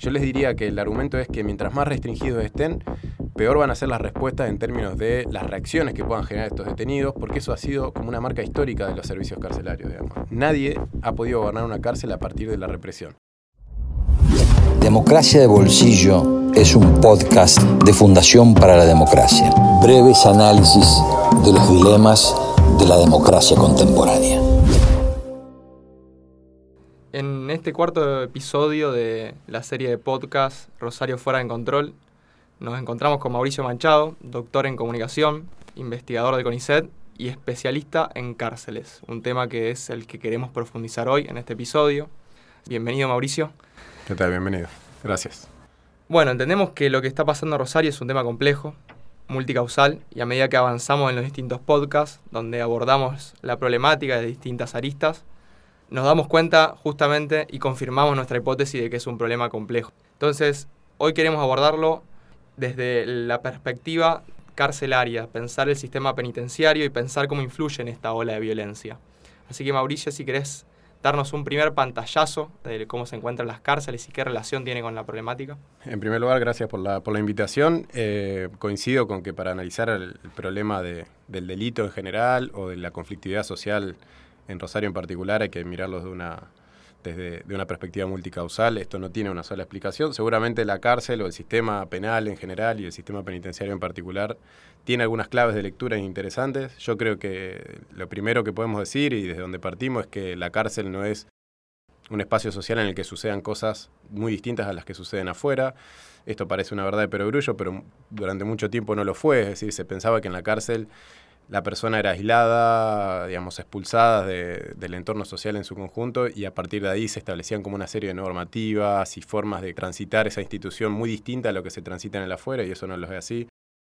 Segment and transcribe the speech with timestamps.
[0.00, 2.82] Yo les diría que el argumento es que mientras más restringidos estén,
[3.36, 6.64] peor van a ser las respuestas en términos de las reacciones que puedan generar estos
[6.64, 10.14] detenidos, porque eso ha sido como una marca histórica de los servicios carcelarios, digamos.
[10.30, 13.14] Nadie ha podido gobernar una cárcel a partir de la represión.
[14.80, 19.52] Democracia de Bolsillo es un podcast de Fundación para la Democracia.
[19.82, 20.98] Breves análisis
[21.44, 22.34] de los dilemas
[22.78, 24.49] de la democracia contemporánea.
[27.50, 31.94] En este cuarto episodio de la serie de podcast Rosario Fuera en Control,
[32.60, 36.88] nos encontramos con Mauricio Manchado, doctor en comunicación, investigador de CONICET
[37.18, 41.54] y especialista en cárceles, un tema que es el que queremos profundizar hoy en este
[41.54, 42.08] episodio.
[42.68, 43.50] Bienvenido Mauricio.
[44.06, 44.30] ¿Qué tal?
[44.30, 44.68] Bienvenido.
[45.02, 45.48] Gracias.
[46.06, 48.76] Bueno, entendemos que lo que está pasando en Rosario es un tema complejo,
[49.26, 54.26] multicausal, y a medida que avanzamos en los distintos podcasts, donde abordamos la problemática de
[54.26, 55.24] distintas aristas,
[55.90, 59.92] nos damos cuenta justamente y confirmamos nuestra hipótesis de que es un problema complejo.
[60.12, 60.68] Entonces,
[60.98, 62.02] hoy queremos abordarlo
[62.56, 64.22] desde la perspectiva
[64.54, 68.98] carcelaria, pensar el sistema penitenciario y pensar cómo influye en esta ola de violencia.
[69.48, 70.66] Así que Mauricio, si querés
[71.02, 74.94] darnos un primer pantallazo de cómo se encuentran las cárceles y qué relación tiene con
[74.94, 75.56] la problemática.
[75.84, 77.86] En primer lugar, gracias por la, por la invitación.
[77.94, 82.90] Eh, coincido con que para analizar el, problema del delito en general o de la
[82.90, 83.96] conflictividad social
[84.50, 86.04] en Rosario en particular hay que mirarlos
[87.02, 88.76] desde de una perspectiva multicausal.
[88.78, 90.12] Esto no tiene una sola explicación.
[90.12, 94.36] Seguramente la cárcel o el sistema penal en general y el sistema penitenciario en particular
[94.84, 96.76] tiene algunas claves de lectura interesantes.
[96.78, 100.50] Yo creo que lo primero que podemos decir y desde donde partimos es que la
[100.50, 101.26] cárcel no es
[102.10, 105.74] un espacio social en el que sucedan cosas muy distintas a las que suceden afuera.
[106.26, 109.42] Esto parece una verdad de perogrullo, pero durante mucho tiempo no lo fue.
[109.42, 110.88] Es decir, se pensaba que en la cárcel
[111.50, 116.82] la persona era aislada, digamos, expulsada del entorno social en su conjunto y a partir
[116.82, 120.92] de ahí se establecían como una serie de normativas y formas de transitar esa institución
[120.92, 123.12] muy distinta a lo que se transita en el afuera y eso no lo es
[123.12, 123.48] así.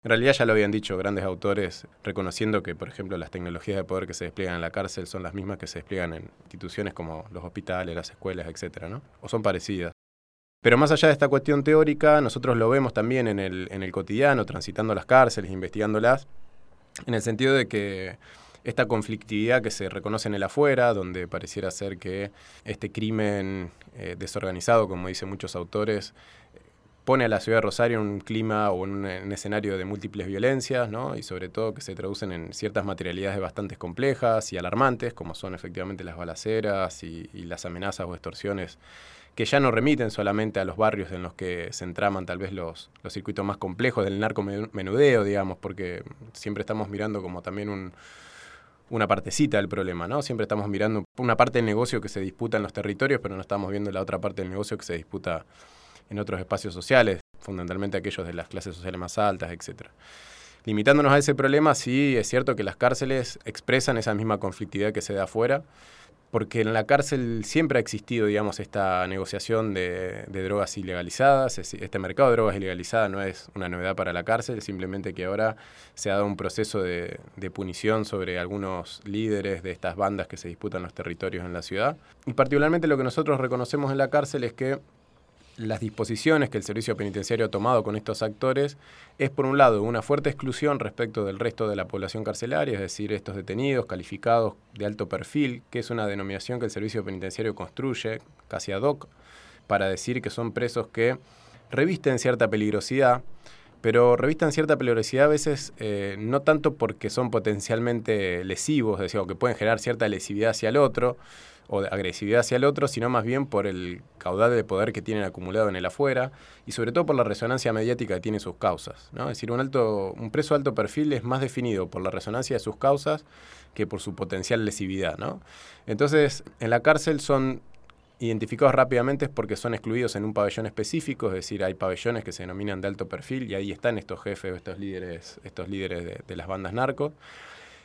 [0.02, 3.84] En realidad ya lo habían dicho grandes autores reconociendo que, por ejemplo, las tecnologías de
[3.84, 6.94] poder que se despliegan en la cárcel son las mismas que se despliegan en instituciones
[6.94, 9.02] como los hospitales, las escuelas, etcétera, ¿no?
[9.20, 9.92] O son parecidas.
[10.62, 13.92] Pero más allá de esta cuestión teórica, nosotros lo vemos también en el, en el
[13.92, 16.26] cotidiano, transitando las cárceles, investigándolas,
[17.06, 18.18] en el sentido de que
[18.64, 22.30] esta conflictividad que se reconoce en el afuera, donde pareciera ser que
[22.64, 26.14] este crimen eh, desorganizado, como dicen muchos autores,
[27.04, 30.28] pone a la ciudad de Rosario en un clima o en un, escenario de múltiples
[30.28, 31.16] violencias, ¿no?
[31.16, 35.54] y sobre todo que se traducen en ciertas materialidades bastante complejas y alarmantes, como son
[35.54, 38.78] efectivamente las balaceras y, y las amenazas o extorsiones
[39.34, 42.52] que ya no remiten solamente a los barrios en los que se entraman tal vez
[42.52, 47.92] los, los circuitos más complejos del narcomenudeo, digamos, porque siempre estamos mirando como también un,
[48.90, 50.20] una partecita del problema, ¿no?
[50.20, 53.40] Siempre estamos mirando una parte del negocio que se disputa en los territorios, pero no
[53.40, 55.46] estamos viendo la otra parte del negocio que se disputa
[56.10, 59.88] en otros espacios sociales, fundamentalmente aquellos de las clases sociales más altas, etc.
[60.66, 65.00] Limitándonos a ese problema, sí es cierto que las cárceles expresan esa misma conflictividad que
[65.00, 65.62] se da afuera,
[66.32, 71.58] porque en la cárcel siempre ha existido, digamos, esta negociación de, drogas ilegalizadas.
[71.58, 75.56] Este mercado de drogas ilegalizadas no es una novedad para la cárcel, simplemente que ahora
[75.94, 80.38] se ha dado un proceso de, de, punición sobre algunos líderes de estas bandas que
[80.38, 81.98] se disputan los territorios en la ciudad.
[82.24, 84.78] Y particularmente lo que nosotros reconocemos en la cárcel es que
[85.62, 88.76] las disposiciones que el servicio penitenciario ha tomado con estos actores
[89.18, 92.80] es, por un lado, una fuerte exclusión respecto del resto de la población carcelaria, es
[92.80, 97.54] decir, estos detenidos calificados de alto perfil, que es una denominación que el servicio penitenciario
[97.54, 99.08] construye casi ad hoc
[99.66, 101.18] para decir que son presos que
[101.70, 103.22] revisten cierta peligrosidad,
[103.80, 109.20] pero revisten cierta peligrosidad a veces eh, no tanto porque son potencialmente lesivos, es decir,
[109.20, 111.16] o que pueden generar cierta lesividad hacia el otro,
[111.74, 115.00] o de agresividad hacia el otro, sino más bien por el caudal de poder que
[115.00, 116.30] tienen acumulado en el afuera
[116.66, 119.08] y sobre todo por la resonancia mediática que tienen sus causas.
[119.12, 119.22] ¿no?
[119.22, 122.56] Es decir, un, alto, un preso de alto perfil es más definido por la resonancia
[122.56, 123.24] de sus causas
[123.72, 125.16] que por su potencial lesividad.
[125.16, 125.40] ¿no?
[125.86, 127.62] Entonces, en la cárcel son
[128.18, 132.42] identificados rápidamente porque son excluidos en un pabellón específico, es decir, hay pabellones que se
[132.42, 136.36] denominan de alto perfil y ahí están estos jefes, estos líderes, estos líderes de, de
[136.36, 137.14] las bandas narcos.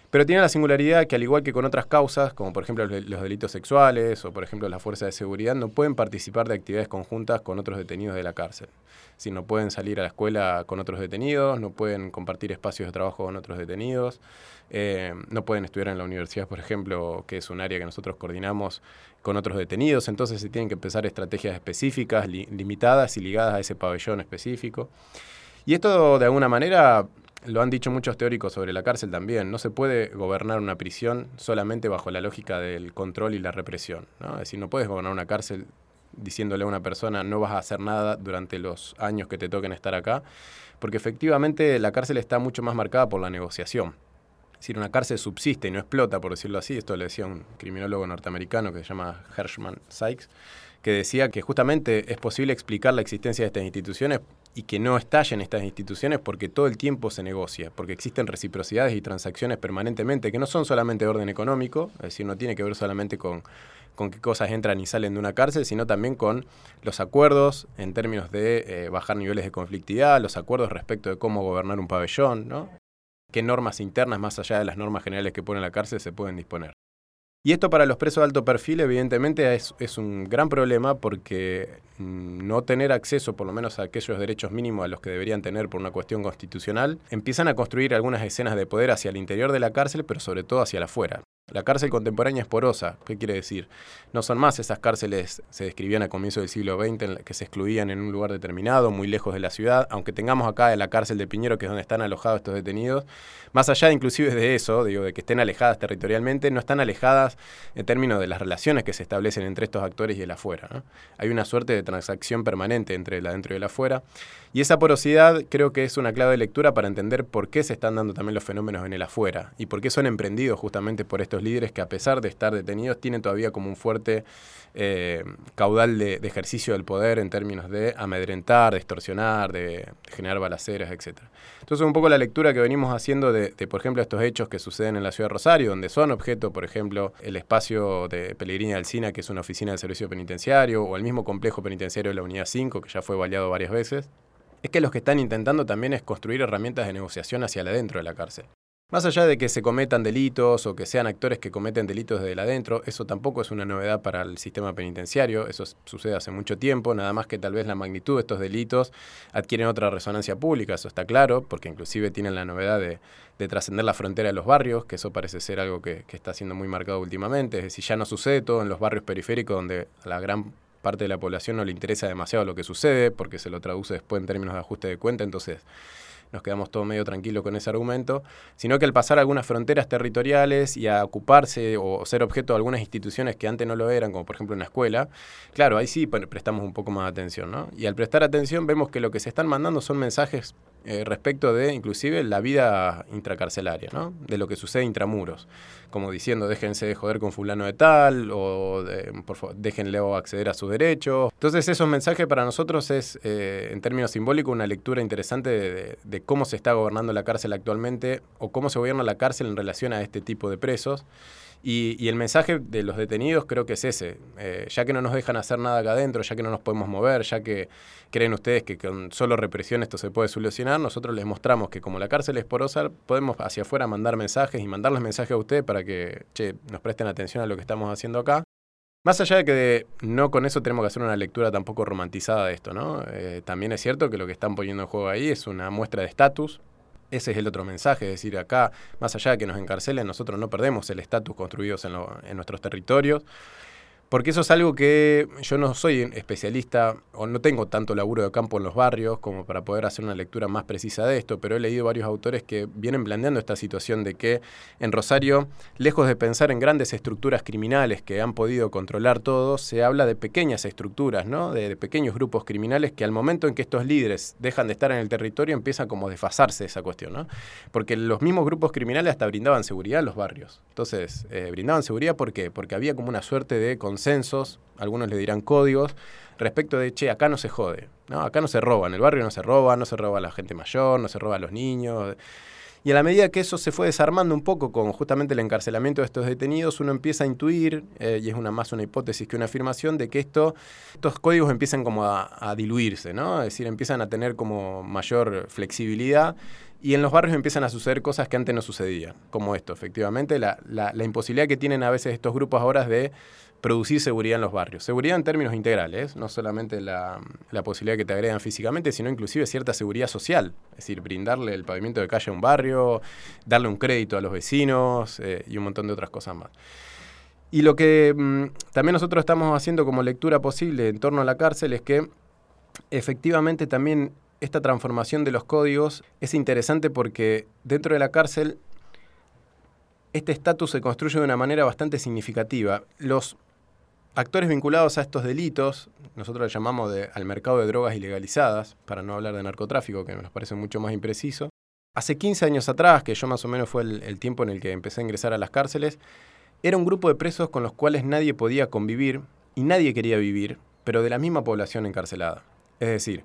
[0.10, 3.22] Pero tiene la singularidad que al igual que con otras causas, como por ejemplo los
[3.22, 7.42] delitos sexuales o por ejemplo las fuerzas de seguridad, no pueden participar de actividades conjuntas
[7.42, 8.70] con otros detenidos de la cárcel.
[9.18, 12.94] Si no pueden salir a la escuela con otros detenidos, no pueden compartir espacios de
[12.94, 14.22] trabajo con otros detenidos,
[14.70, 18.16] eh, no pueden estudiar en la universidad, por ejemplo, que es un área que nosotros
[18.16, 18.82] coordinamos
[19.22, 23.76] con otros detenidos, entonces se tienen que empezar estrategias específicas, limitadas y ligadas a ese
[23.76, 24.90] pabellón específico.
[25.66, 27.06] Y esto de alguna manera
[27.46, 31.28] lo han dicho muchos teóricos sobre la cárcel también, no se puede gobernar una prisión
[31.38, 34.08] solamente bajo la lógica del control y la represión.
[34.20, 34.34] ¿no?
[34.34, 35.68] Es decir, no puedes gobernar una cárcel
[36.14, 39.72] diciéndole a una persona no vas a hacer nada durante los años que te toquen
[39.72, 40.24] estar acá,
[40.80, 43.96] porque efectivamente la cárcel está mucho más marcada por la negociación.
[44.54, 46.78] Es decir, una cárcel subsiste y no explota, por decirlo así.
[46.78, 50.30] Esto le decía un criminólogo norteamericano que se llama Hershman Sykes,
[50.88, 54.22] que decía que justamente es posible explicar la existencia de estas instituciones
[54.56, 58.96] y que no estallen estas instituciones porque todo el tiempo se negocia, porque existen reciprocidades
[58.96, 62.64] y transacciones permanentemente que no son solamente de orden económico, es decir, no tiene que
[62.64, 63.44] ver solamente con,
[63.96, 66.46] con qué cosas entran y salen de una cárcel, sino también con
[66.84, 71.44] los acuerdos en términos de eh, bajar niveles de conflictividad, los acuerdos respecto de cómo
[71.44, 72.70] gobernar un pabellón, ¿no?
[73.34, 76.38] qué normas internas, más allá de las normas generales que pone la cárcel, se pueden
[76.38, 76.72] disponer.
[77.48, 82.46] Y esto para los presos de alto perfil evidentemente es, un gran problema porque mm,
[82.46, 85.70] no tener acceso por lo menos a aquellos derechos mínimos a los que deberían tener
[85.70, 89.62] por una cuestión constitucional, empiezan a construir algunas escenas de poder hacia el interior de
[89.62, 91.24] la cárcel, pero sobre todo hacia afuera.
[91.54, 92.98] La cárcel contemporánea es porosa.
[93.06, 93.70] ¿Qué quiere decir?
[94.12, 97.90] No son más esas cárceles, se describían a comienzos del siglo XX, que se excluían
[97.90, 99.88] en un lugar determinado, muy lejos de la ciudad.
[99.90, 103.06] Aunque tengamos acá la cárcel de Piñero, que es donde están alojados estos detenidos,
[103.54, 107.38] más allá inclusive de eso, digo, de que estén alejadas territorialmente, no están alejadas
[107.76, 110.84] en términos de las relaciones que se establecen entre estos actores y el afuera.
[111.18, 114.04] Hay una suerte de transacción permanente entre el adentro y el afuera.
[114.54, 117.74] Y esa porosidad creo que es una clave de lectura para entender por qué se
[117.74, 121.22] están dando también los fenómenos en el afuera y por qué son emprendidos justamente por
[121.22, 124.24] estos líderes que a pesar de estar detenidos tienen todavía como un fuerte
[124.80, 125.24] eh,
[125.56, 131.18] caudal de, ejercicio del poder en términos de amedrentar, de extorsionar, de, generar balaceras, etc.
[131.62, 134.96] Entonces un poco la lectura que venimos haciendo de, por ejemplo, estos hechos que suceden
[134.96, 139.12] en la ciudad de Rosario, donde son objeto, por ejemplo, el espacio de Pellegrina Alcina,
[139.12, 142.46] que es una oficina del servicio penitenciario, o el mismo complejo penitenciario de la Unidad
[142.46, 144.10] 5, que ya fue baleado varias veces,
[144.62, 148.04] es que los que están intentando también es construir herramientas de negociación hacia adentro de
[148.04, 148.46] la cárcel.
[148.90, 152.40] Más allá de que se cometan delitos o que sean actores que cometen delitos desde
[152.40, 156.96] adentro, eso tampoco es una novedad para el sistema penitenciario, eso sucede hace mucho tiempo,
[156.96, 158.94] nada más que tal vez la magnitud de estos delitos
[159.34, 163.00] adquieren otra resonancia pública, eso está claro, porque inclusive tienen la novedad de,
[163.50, 166.70] trascender la frontera de los barrios, que eso parece ser algo que, está siendo muy
[166.70, 170.54] marcado últimamente, es decir, ya no sucede todo en los barrios periféricos donde la gran
[170.82, 173.96] parte de la población no le interesa demasiado lo que sucede, porque se lo traduce
[173.96, 175.60] después en términos de ajuste de cuenta, entonces
[176.32, 178.24] nos quedamos todos medio tranquilos con ese argumento,
[178.56, 182.80] sino que al pasar algunas fronteras territoriales y a ocuparse o ser objeto de algunas
[182.80, 185.10] instituciones que antes no lo eran, como por ejemplo una escuela,
[185.54, 187.70] claro, ahí sí prestamos un poco más de atención, ¿no?
[187.78, 190.56] Y al prestar atención vemos que lo que se están mandando son mensajes
[190.88, 194.14] eh, respecto de inclusive la vida intracarcelaria, ¿no?
[194.26, 195.48] De lo que sucede intramuros,
[195.90, 198.86] como diciendo déjense de joder con fulano de tal o
[199.26, 201.32] por favor, déjenle acceder a sus derechos.
[201.34, 206.22] Entonces esos mensajes para nosotros es, eh, en términos simbólicos, una lectura interesante de, de
[206.22, 209.92] cómo se está gobernando la cárcel actualmente o cómo se gobierna la cárcel en relación
[209.92, 211.06] a este tipo de presos.
[211.64, 215.14] Y, el mensaje de los detenidos creo que es ese, eh, ya que no nos
[215.14, 217.68] dejan hacer nada acá adentro, ya que no nos podemos mover, ya que
[218.10, 222.00] creen ustedes que con solo represión esto se puede solucionar, nosotros les mostramos que como
[222.00, 225.84] la cárcel es porosa, podemos hacia afuera mandar mensajes y mandarles mensajes a ustedes para
[225.84, 226.26] que
[226.72, 228.44] nos presten atención a lo que estamos haciendo acá.
[229.04, 232.54] Más allá de que no con eso tenemos que hacer una lectura tampoco romantizada de
[232.54, 233.04] esto, ¿no?
[233.08, 236.02] Eh, también es cierto que lo que están poniendo en juego ahí es una muestra
[236.02, 236.60] de estatus,
[237.12, 240.40] ese es el otro mensaje, es decir, acá, más allá de que nos encarcelen, nosotros
[240.40, 241.94] no perdemos el estatus construidos en,
[242.24, 243.24] en nuestros territorios.
[244.10, 248.32] Porque eso es algo que yo no soy especialista o no tengo tanto laburo de
[248.32, 251.58] campo en los barrios como para poder hacer una lectura más precisa de esto, pero
[251.58, 254.40] he leído varios autores que vienen planteando esta situación de que
[254.80, 259.84] en Rosario, lejos de pensar en grandes estructuras criminales que han podido controlar todo, se
[259.84, 261.52] habla de pequeñas estructuras, ¿no?
[261.52, 265.00] de, pequeños grupos criminales que al momento en que estos líderes dejan de estar en
[265.00, 267.28] el territorio empieza como a desfasarse esa cuestión, ¿no?
[267.72, 270.62] porque los mismos grupos criminales hasta brindaban seguridad en los barrios.
[270.70, 272.52] Entonces, eh, brindaban seguridad ¿por qué?
[272.52, 275.96] Porque había como una suerte de consensos, algunos le dirán códigos,
[276.38, 278.22] respecto de, che, acá no se jode, ¿no?
[278.22, 280.32] acá no se roba, en el barrio no se roba, no se roba a la
[280.32, 282.16] gente mayor, no se roba a los niños.
[282.84, 286.02] Y a la medida que eso se fue desarmando un poco con justamente el encarcelamiento
[286.02, 289.36] de estos detenidos, uno empieza a intuir, eh, y es una más una hipótesis que
[289.36, 290.54] una afirmación, de que esto,
[290.94, 293.40] estos códigos empiezan como a, diluirse, ¿no?
[293.40, 296.36] Es decir, empiezan a tener como mayor flexibilidad
[296.82, 300.40] y en los barrios empiezan a suceder cosas que antes no sucedían, como esto, efectivamente,
[300.40, 303.12] la, la, la imposibilidad que tienen a veces estos grupos ahora de
[303.62, 304.84] producir seguridad en los barrios.
[304.84, 307.20] Seguridad en términos integrales, no solamente la,
[307.64, 310.54] posibilidad de que te agredan físicamente, sino inclusive cierta seguridad social.
[310.72, 313.02] Es decir, brindarle el pavimento de calle a un barrio,
[313.46, 316.50] darle un crédito a los vecinos eh, y un montón de otras cosas más.
[317.50, 321.38] Y lo que mm, también nosotros estamos haciendo como lectura posible en torno a la
[321.38, 322.08] cárcel es que
[322.92, 328.60] efectivamente también esta transformación de los códigos es interesante porque dentro de la cárcel
[330.14, 332.84] este estatus se construye de una manera bastante significativa.
[332.98, 333.38] Los
[334.16, 339.14] actores vinculados a estos delitos, nosotros le llamamos al mercado de drogas ilegalizadas, para no
[339.14, 341.50] hablar de narcotráfico, que nos parece mucho más impreciso.
[341.96, 344.72] Hace 15 años atrás, que yo más o menos fue el, tiempo en el que
[344.72, 346.00] empecé a ingresar a las cárceles,
[346.64, 349.22] era un grupo de presos con los cuales nadie podía convivir
[349.56, 352.44] y nadie quería vivir, pero de la misma población encarcelada.
[352.80, 353.24] Es decir,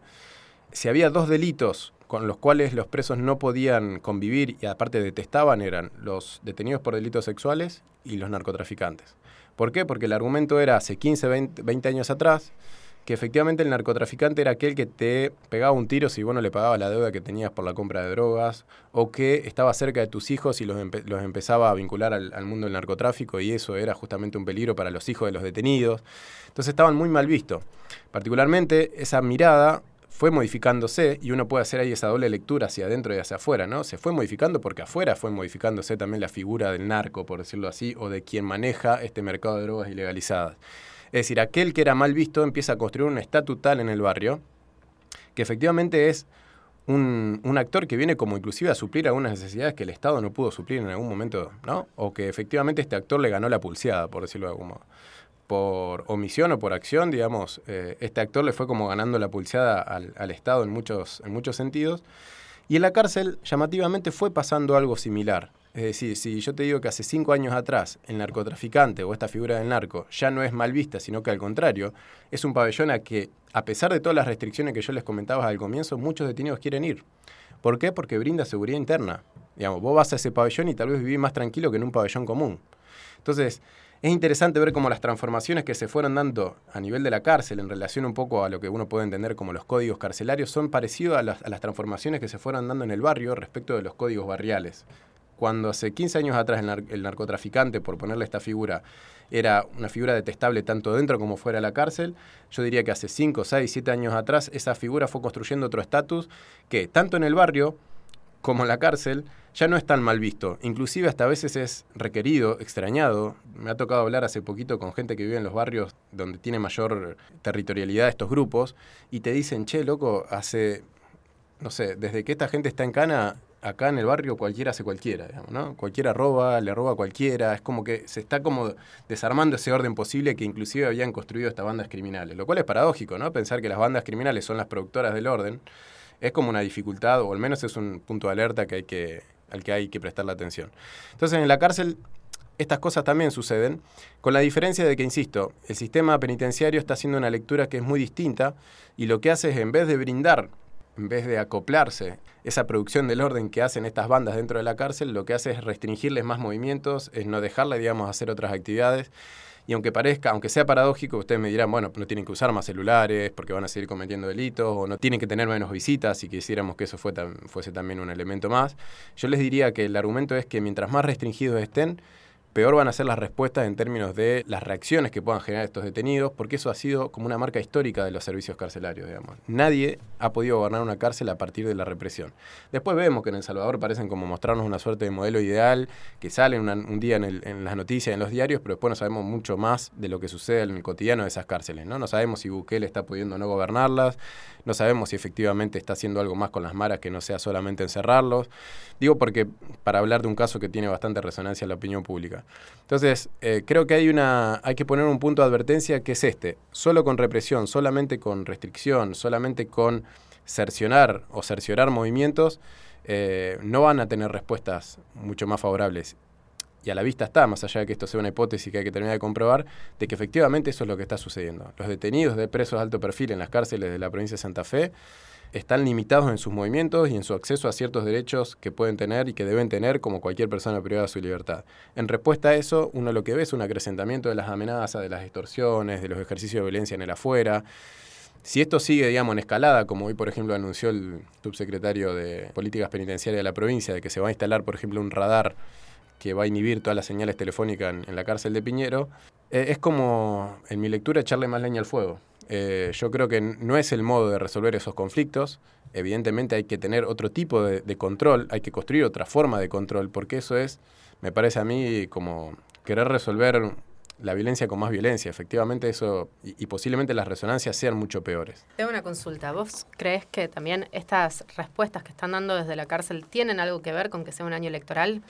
[0.73, 5.63] si había dos delitos con los cuales los presos no podían convivir y aparte detestaban
[5.63, 9.15] eran los detenidos por delitos sexuales y los narcotraficantes.
[9.57, 9.87] ¿Por qué?
[9.87, 11.29] Porque el argumento era hace 15,
[11.63, 12.53] 20, años atrás
[13.07, 16.51] que efectivamente el narcotraficante era aquel que te pegaba un tiro si vos no le
[16.51, 20.07] pagabas la deuda que tenías por la compra de drogas, o que estaba cerca de
[20.07, 23.95] tus hijos y los, empezaba a vincular al, al, mundo del narcotráfico, y eso era
[23.95, 26.05] justamente un peligro para los hijos de los detenidos.
[26.47, 27.65] Entonces estaban muy mal vistos.
[28.13, 33.15] Particularmente esa mirada fue modificándose y uno puede hacer ahí esa doble lectura hacia adentro
[33.15, 33.83] y hacia afuera, ¿no?
[33.83, 37.95] Se fue modificando porque afuera fue modificándose también la figura del narco, por decirlo así,
[37.99, 40.57] o de quien maneja este mercado de drogas ilegalizadas.
[41.07, 44.01] Es decir, aquel que era mal visto empieza a construir un estatus tal en el
[44.01, 44.41] barrio
[45.35, 46.27] que efectivamente es
[46.87, 50.31] un, un, actor que viene como inclusive a suplir algunas necesidades que el Estado no
[50.33, 51.89] pudo suplir en algún momento, ¿no?
[51.97, 54.83] O que efectivamente este actor le ganó la pulseada, por decirlo de algún modo
[55.53, 59.83] por omisión o por acción, digamos, eh, este actor le fue como ganando la pulseada
[59.83, 62.03] al, Estado en muchos, en muchos sentidos.
[62.69, 65.53] Y en la cárcel, llamativamente, fue pasando algo similar.
[65.75, 69.29] Es decir, si yo te digo que hace cinco años atrás el narcotraficante o esta
[69.29, 71.93] figura del narco ya no es mal vista, sino que al contrario,
[72.31, 75.47] es un pabellón a que, a pesar de todas las restricciones que yo les comentaba
[75.47, 77.05] al comienzo, muchos detenidos quieren ir.
[77.61, 77.93] ¿Por qué?
[77.93, 79.23] Porque brinda seguridad interna.
[79.55, 81.93] Digamos, vos vas a ese pabellón y tal vez vivís más tranquilo que en un
[81.93, 82.59] pabellón común.
[83.23, 83.63] Entonces,
[84.03, 87.61] es interesante ver cómo las transformaciones que se fueron dando a nivel de la cárcel
[87.61, 90.71] en relación un poco a lo que uno puede entender como los códigos carcelarios son
[90.71, 94.27] parecidos a las, transformaciones que se fueron dando en el barrio respecto de los códigos
[94.27, 94.87] barriales.
[95.37, 98.83] Cuando hace 15 años atrás el, el narcotraficante, por ponerle esta figura,
[99.31, 102.17] era una figura detestable tanto dentro como fuera de la cárcel.
[102.51, 106.29] Yo diría que hace 5, 6, 7 años atrás esa figura fue construyendo otro estatus
[106.69, 107.77] que tanto en el barrio
[108.43, 110.59] como la cárcel ya no es tan mal visto.
[110.63, 113.37] Inclusive hasta a veces es requerido, extrañado.
[113.55, 116.59] Me ha tocado hablar hace poquito con gente que vive en los barrios donde tiene
[116.59, 118.75] mayor territorialidad estos grupos
[119.11, 120.83] y te dicen, che, loco, hace,
[121.61, 124.83] no sé, desde que esta gente está en cana, acá en el barrio cualquiera hace
[124.83, 125.77] cualquiera, digamos, ¿no?
[125.77, 128.75] Cualquiera roba, le roba a cualquiera, es como que se está como
[129.09, 133.19] desarmando ese orden posible que inclusive habían construido estas bandas criminales, lo cual es paradójico,
[133.19, 133.33] ¿no?
[133.33, 135.61] Pensar que las bandas criminales son las productoras del orden
[136.23, 139.23] es como una dificultad, o al menos es un punto de alerta que hay que,
[139.51, 140.71] al que hay que prestar la atención.
[141.13, 141.99] Entonces, en la cárcel
[142.59, 143.83] estas cosas también suceden,
[144.21, 147.83] con la diferencia de que, insisto, el sistema penitenciario está haciendo una lectura que es
[147.83, 148.55] muy distinta
[148.97, 150.49] y lo que hace es, en vez de brindar,
[150.97, 154.77] en vez de acoplarse esa producción del orden que hacen estas bandas dentro de la
[154.77, 159.11] cárcel, lo que hace es restringirles más movimientos, es no dejarle, digamos, hacer otras actividades
[159.67, 162.67] y aunque parezca, aunque sea paradójico, ustedes me dirán, bueno, no tienen que usar más
[162.67, 166.29] celulares porque van a seguir cometiendo delitos, o no tienen que tener menos visitas si
[166.29, 168.77] quisiéramos que eso fuese también un elemento más.
[169.17, 172.03] Yo les diría que el argumento es que mientras más restringidos estén,
[172.53, 175.85] peor van a ser las respuestas en términos de las reacciones que puedan generar estos
[175.85, 179.37] detenidos, porque eso ha sido como una marca histórica de los servicios carcelarios, digamos.
[179.47, 182.33] Nadie ha podido gobernar una cárcel a partir de la represión.
[182.71, 185.89] Después vemos que en El Salvador parecen como mostrarnos una suerte de modelo ideal,
[186.21, 189.57] que sale un día en, las noticias, en los diarios, pero después no sabemos mucho
[189.57, 191.99] más de lo que sucede en el cotidiano de esas cárceles, ¿no?
[191.99, 194.19] No sabemos si Bukele está pudiendo no gobernarlas,
[194.65, 197.83] no sabemos si efectivamente está haciendo algo más con las maras que no sea solamente
[197.83, 198.49] encerrarlos.
[199.01, 199.47] Digo porque
[199.85, 202.45] para hablar de un caso que tiene bastante resonancia en la opinión pública.
[202.83, 206.25] Entonces, eh, creo que hay, una, hay que poner un punto de advertencia que es
[206.25, 206.59] este.
[206.71, 210.05] Solo con represión, solamente con restricción, solamente con
[210.45, 212.61] cercionar o cerciorar movimientos,
[213.05, 216.17] eh, no van a tener respuestas mucho más favorables
[216.85, 218.85] y a la vista está, más allá de que esto sea una hipótesis que hay
[218.85, 219.67] que terminar de comprobar,
[219.99, 221.73] de que efectivamente eso es lo que está sucediendo.
[221.77, 224.65] Los detenidos de presos de alto perfil en las cárceles de la provincia de Santa
[224.65, 224.93] Fe
[225.53, 229.29] están limitados en sus movimientos y en su acceso a ciertos derechos que pueden tener
[229.29, 231.65] y que deben tener como cualquier persona privada de su libertad.
[231.95, 235.11] En respuesta a eso, uno lo que ve es un acrecentamiento de las amenazas, de
[235.11, 237.65] las extorsiones, de los ejercicios de violencia en el afuera.
[238.43, 242.89] Si esto sigue, digamos, en escalada, como hoy, por ejemplo, anunció el subsecretario de Políticas
[242.89, 245.55] Penitenciarias de la provincia, de que se va a instalar, por ejemplo, un radar
[246.23, 249.09] que va a inhibir todas las señales telefónicas en, la cárcel de Piñero,
[249.51, 252.21] eh, es como, en mi lectura, echarle más leña al fuego.
[252.49, 255.59] Eh, yo creo que no es el modo de resolver esos conflictos.
[255.95, 260.11] Evidentemente hay que tener otro tipo de, control, hay que construir otra forma de control,
[260.11, 260.79] porque eso es,
[261.23, 263.75] me parece a mí, como querer resolver
[264.21, 265.29] la violencia con más violencia.
[265.29, 268.65] Efectivamente eso, y, posiblemente las resonancias sean mucho peores.
[268.77, 269.51] Tengo una consulta.
[269.51, 273.93] ¿Vos crees que también estas respuestas que están dando desde la cárcel tienen algo que
[273.93, 275.23] ver con que sea un año electoral?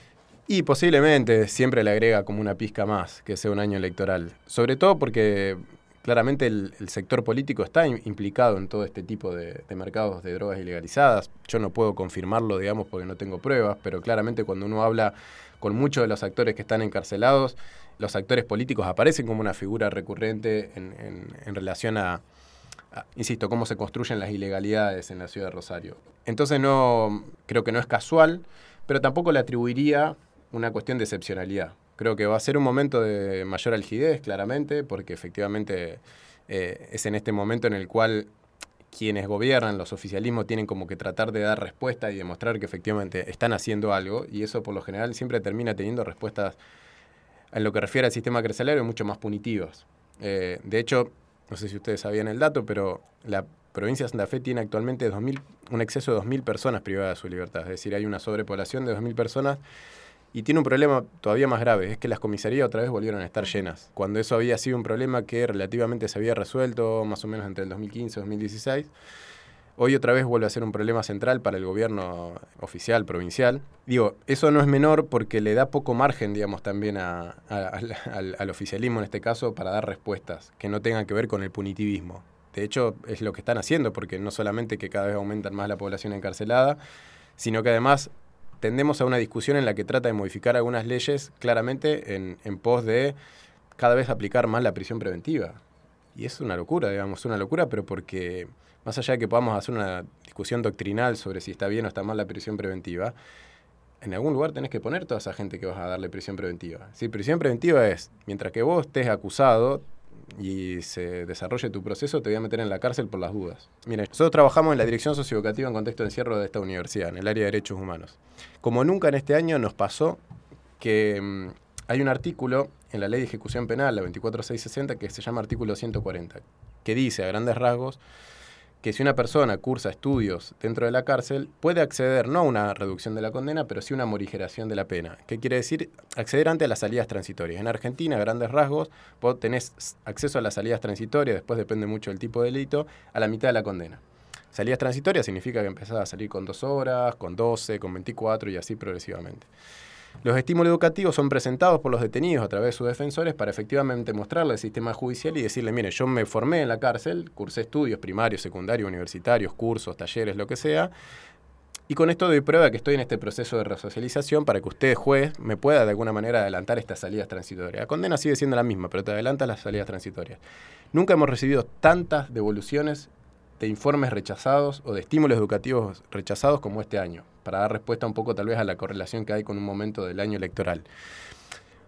[0.47, 4.31] Y posiblemente siempre le agrega como una pizca más que sea un año electoral.
[4.45, 5.57] Sobre todo porque
[6.03, 11.31] claramente el, sector político está implicado en todo este tipo de, mercados de drogas ilegalizadas.
[11.47, 15.13] Yo no puedo confirmarlo, digamos, porque no tengo pruebas, pero claramente cuando uno habla
[15.59, 17.55] con muchos de los actores que están encarcelados,
[17.99, 22.19] los actores políticos aparecen como una figura recurrente en, relación a,
[23.15, 25.95] insisto, cómo se construyen las ilegalidades en la ciudad de Rosario.
[26.25, 28.41] Entonces no, creo que no es casual,
[28.87, 30.17] pero tampoco le atribuiría
[30.53, 31.73] una cuestión de excepcionalidad.
[31.97, 35.99] Creo que va a ser un momento de mayor algidez, claramente, porque efectivamente
[36.47, 38.27] eh, es en este momento en el cual
[38.95, 43.29] quienes gobiernan, los oficialismos, tienen como que tratar de dar respuesta y demostrar que efectivamente
[43.29, 46.55] están haciendo algo, y eso por lo general siempre termina teniendo respuestas
[47.51, 49.85] en lo que refiere al sistema carcelario mucho más punitivas.
[50.21, 51.11] Eh, de hecho,
[51.49, 55.09] no sé si ustedes sabían el dato, pero la provincia de Santa Fe tiene actualmente
[55.09, 55.39] 2000,
[55.71, 58.95] un exceso de 2.000 personas privadas de su libertad, es decir, hay una sobrepoblación de
[58.95, 59.57] 2.000 personas
[60.33, 63.25] y tiene un problema todavía más grave, es que las comisarías otra vez volvieron a
[63.25, 67.27] estar llenas, cuando eso había sido un problema que relativamente se había resuelto más o
[67.27, 68.89] menos entre el 2015 y 2016.
[69.75, 73.61] Hoy otra vez vuelve a ser un problema central para el gobierno oficial, provincial.
[73.87, 78.99] Digo, eso no es menor porque le da poco margen, digamos, también al, al, oficialismo
[78.99, 82.23] en este caso para dar respuestas que no tengan que ver con el punitivismo.
[82.53, 85.67] De hecho, es lo que están haciendo, porque no solamente que cada vez aumentan más
[85.67, 86.77] la población encarcelada,
[87.35, 88.11] sino que además
[88.63, 92.85] tendemos a una discusión en la que trata de modificar algunas leyes claramente en, pos
[92.85, 93.13] de
[93.75, 95.55] cada vez aplicar más la prisión preventiva.
[96.15, 98.47] Y es una locura, digamos, una locura, pero porque
[98.85, 102.03] más allá de que podamos hacer una discusión doctrinal sobre si está bien o está
[102.03, 103.13] mal la prisión preventiva,
[103.99, 106.87] en algún lugar tenés que poner toda esa gente que vas a darle prisión preventiva.
[106.93, 109.81] Si prisión preventiva es, mientras que vos estés acusado,
[110.39, 113.69] y se desarrolle tu proceso, te voy a meter en la cárcel por las dudas.
[113.85, 117.17] Mira, nosotros trabajamos en la dirección socioeducativa en contexto de encierro de esta universidad, en
[117.17, 118.17] el área de derechos humanos.
[118.61, 120.17] Como nunca en este año nos pasó
[120.79, 121.47] que mm,
[121.87, 125.75] hay un artículo en la ley de ejecución penal, la 24660, que se llama artículo
[125.75, 126.41] 140,
[126.83, 127.99] que dice a grandes rasgos
[128.83, 132.73] que si una persona cursa estudios dentro de la cárcel, puede acceder no a una
[132.73, 135.17] reducción de la condena, pero sí a una morigeración de la pena.
[135.25, 135.89] ¿Qué quiere decir?
[136.17, 137.61] Acceder ante las salidas transitorias.
[137.61, 138.89] En Argentina, a grandes rasgos,
[139.21, 143.21] vos tenés acceso a las salidas transitorias, después depende mucho del tipo de delito, a
[143.21, 144.01] la mitad de la condena.
[144.51, 148.57] Salidas transitorias significa que empezás a salir con dos horas, con 12, con 24 y
[148.57, 149.47] así progresivamente.
[150.21, 154.13] Los estímulos educativos son presentados por los detenidos a través de sus defensores para efectivamente
[154.13, 157.99] mostrarle al sistema judicial y decirle, mire, yo me formé en la cárcel, cursé estudios
[157.99, 160.91] primarios, secundarios, universitarios, cursos, talleres, lo que sea,
[161.89, 164.95] y con esto doy prueba que estoy en este proceso de resocialización para que usted,
[164.95, 167.81] juez, me pueda de alguna manera adelantar estas salidas transitorias.
[167.81, 170.39] La condena sigue siendo la misma, pero te adelanta las salidas transitorias.
[170.93, 173.09] Nunca hemos recibido tantas devoluciones
[173.63, 178.13] de informes rechazados o de estímulos educativos rechazados como este año, para dar respuesta un
[178.13, 180.83] poco tal vez a la correlación que hay con un momento del año electoral.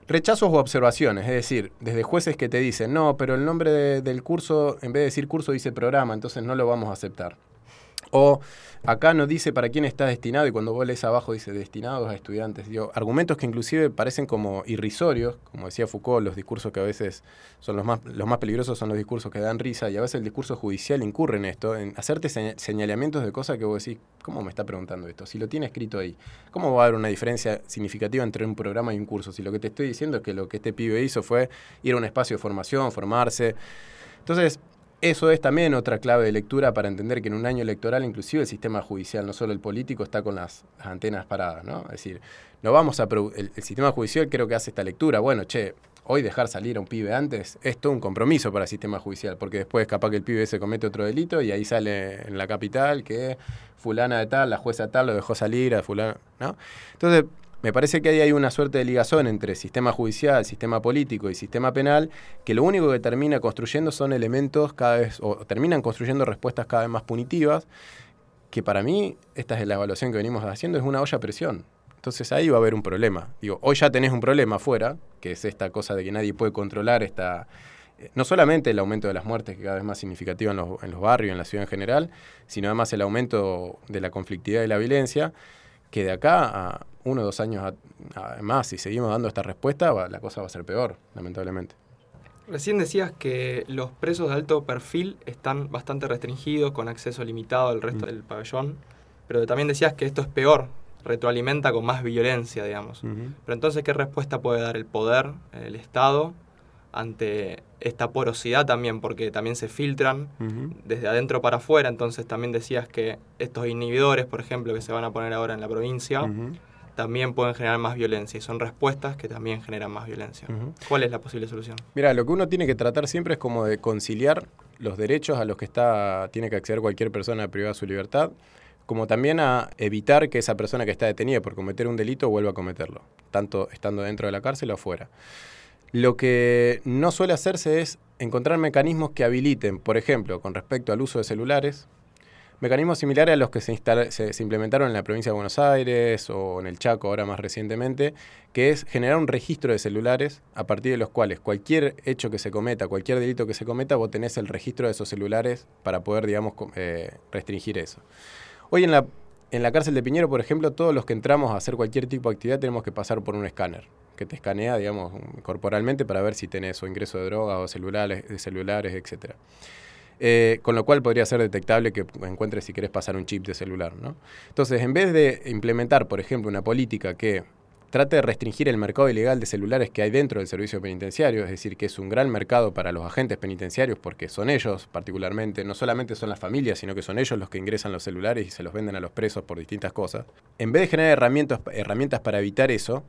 [0.08, 4.24] Rechazos o observaciones, es decir, desde jueces que te dicen, no, pero el nombre del
[4.24, 7.38] curso, en vez de decir curso, dice programa, entonces no lo vamos a aceptar.
[8.12, 8.40] O
[8.86, 12.14] acá no dice para quién está destinado y cuando vos lees abajo dice destinados a
[12.14, 12.70] estudiantes.
[12.70, 17.24] Digo, argumentos que inclusive parecen como irrisorios, como decía Foucault, los discursos que a veces
[17.60, 20.16] son los más, los más peligrosos son los discursos que dan risa y a veces
[20.16, 24.42] el discurso judicial incurre en esto, en hacerte señalamientos de cosas que vos decís, ¿cómo
[24.42, 25.26] me está preguntando esto?
[25.26, 26.16] Si lo tiene escrito ahí,
[26.52, 29.32] ¿cómo va a haber una diferencia significativa entre un programa y un curso?
[29.32, 31.50] Si lo que te estoy diciendo es que lo que este pibe hizo fue
[31.84, 33.56] ir a un espacio de formación, formarse.
[34.20, 34.60] Entonces,
[35.10, 38.42] eso es también otra clave de lectura para entender que en un año electoral inclusive
[38.42, 41.82] el sistema judicial, no solo el político, está con las, antenas paradas, ¿no?
[41.86, 42.22] Es decir,
[42.64, 46.22] no vamos a el, el, sistema judicial creo que hace esta lectura, bueno, che, hoy
[46.22, 49.60] dejar salir a un pibe antes es todo un compromiso para el sistema judicial, porque
[49.60, 53.04] después capaz que el pibe se comete otro delito y ahí sale en la capital
[53.04, 53.38] que
[53.78, 56.56] fulana de tal, la jueza tal lo dejó salir a fulano, ¿no?
[56.94, 57.26] Entonces,
[57.62, 61.36] me parece que ahí hay una suerte de ligazón entre sistema judicial, sistema político y
[61.36, 62.12] sistema penal,
[62.44, 66.84] que lo único que termina construyendo son elementos cada vez, o terminan construyendo respuestas cada
[66.84, 67.68] vez más punitivas,
[68.52, 71.66] que para mí, esta es la evaluación que venimos haciendo, es una olla a presión.
[71.96, 73.30] Entonces ahí va a haber un problema.
[73.42, 76.52] Digo, hoy ya tenés un problema afuera, que es esta cosa de que nadie puede
[76.54, 77.48] controlar esta,
[77.98, 80.84] eh, no solamente el aumento de las muertes, que cada vez más significativo en los,
[80.84, 82.12] en los barrios, en la ciudad en general,
[82.46, 85.34] sino además el aumento de la conflictividad y la violencia,
[85.90, 87.74] que de acá a uno o dos años
[88.42, 91.76] más, si seguimos dando esta respuesta, la cosa va a ser peor, lamentablemente.
[92.48, 97.82] Recién decías que los presos de alto perfil están bastante restringidos, con acceso limitado al
[97.82, 98.10] resto mm.
[98.10, 98.78] del pabellón,
[99.28, 100.68] pero también decías que esto es peor,
[101.04, 103.02] retroalimenta con más violencia, digamos.
[103.02, 106.34] Pero entonces, ¿qué respuesta puede dar el poder, el Estado,
[106.92, 110.30] ante esta porosidad también, porque también se filtran
[110.86, 115.04] desde adentro para afuera, entonces también decías que estos inhibidores, por ejemplo, que se van
[115.04, 116.22] a poner ahora en la provincia,
[116.96, 120.48] también pueden generar más violencia y son respuestas que también generan más violencia.
[120.88, 121.76] ¿Cuál es la posible solución?
[121.94, 124.48] Mira, lo que uno tiene que tratar siempre es como de conciliar
[124.80, 128.32] los derechos a los que está, tiene que acceder cualquier persona privada de su libertad,
[128.86, 132.52] como también a evitar que esa persona que está detenida por cometer un delito vuelva
[132.52, 135.10] a cometerlo, tanto estando dentro de la cárcel o afuera.
[135.92, 141.02] Lo que no suele hacerse es encontrar mecanismos que habiliten, por ejemplo, con respecto al
[141.02, 141.88] uso de celulares,
[142.60, 143.76] mecanismos similares a los que se,
[144.12, 148.14] se, implementaron en la provincia de Buenos Aires o en el Chaco ahora más recientemente,
[148.54, 152.40] que es generar un registro de celulares a partir de los cuales cualquier hecho que
[152.40, 156.04] se cometa, cualquier delito que se cometa, vos tenés el registro de esos celulares para
[156.04, 158.02] poder, digamos, eh, restringir eso.
[158.70, 159.06] Hoy en la,
[159.52, 162.30] en la cárcel de Piñero, por ejemplo, todos los que entramos a hacer cualquier tipo
[162.30, 165.14] de actividad tenemos que pasar por un escáner que te escanea, digamos,
[165.44, 169.36] corporalmente para ver si tenés o ingreso de drogas o celulares, celulares, etc.
[170.20, 173.54] Eh, con lo cual podría ser detectable que encuentres si querés pasar un chip de
[173.54, 173.94] celular.
[174.02, 174.16] ¿no?
[174.48, 177.44] Entonces, en vez de implementar, por ejemplo, una política que
[177.96, 181.50] trate de restringir el mercado ilegal de celulares que hay dentro del servicio penitenciario, es
[181.50, 185.74] decir, que es un gran mercado para los agentes penitenciarios porque son ellos particularmente, no
[185.74, 188.64] solamente son las familias, sino que son ellos los que ingresan los celulares y se
[188.64, 190.26] los venden a los presos por distintas cosas.
[190.58, 193.04] En vez de generar herramientas, herramientas para evitar eso,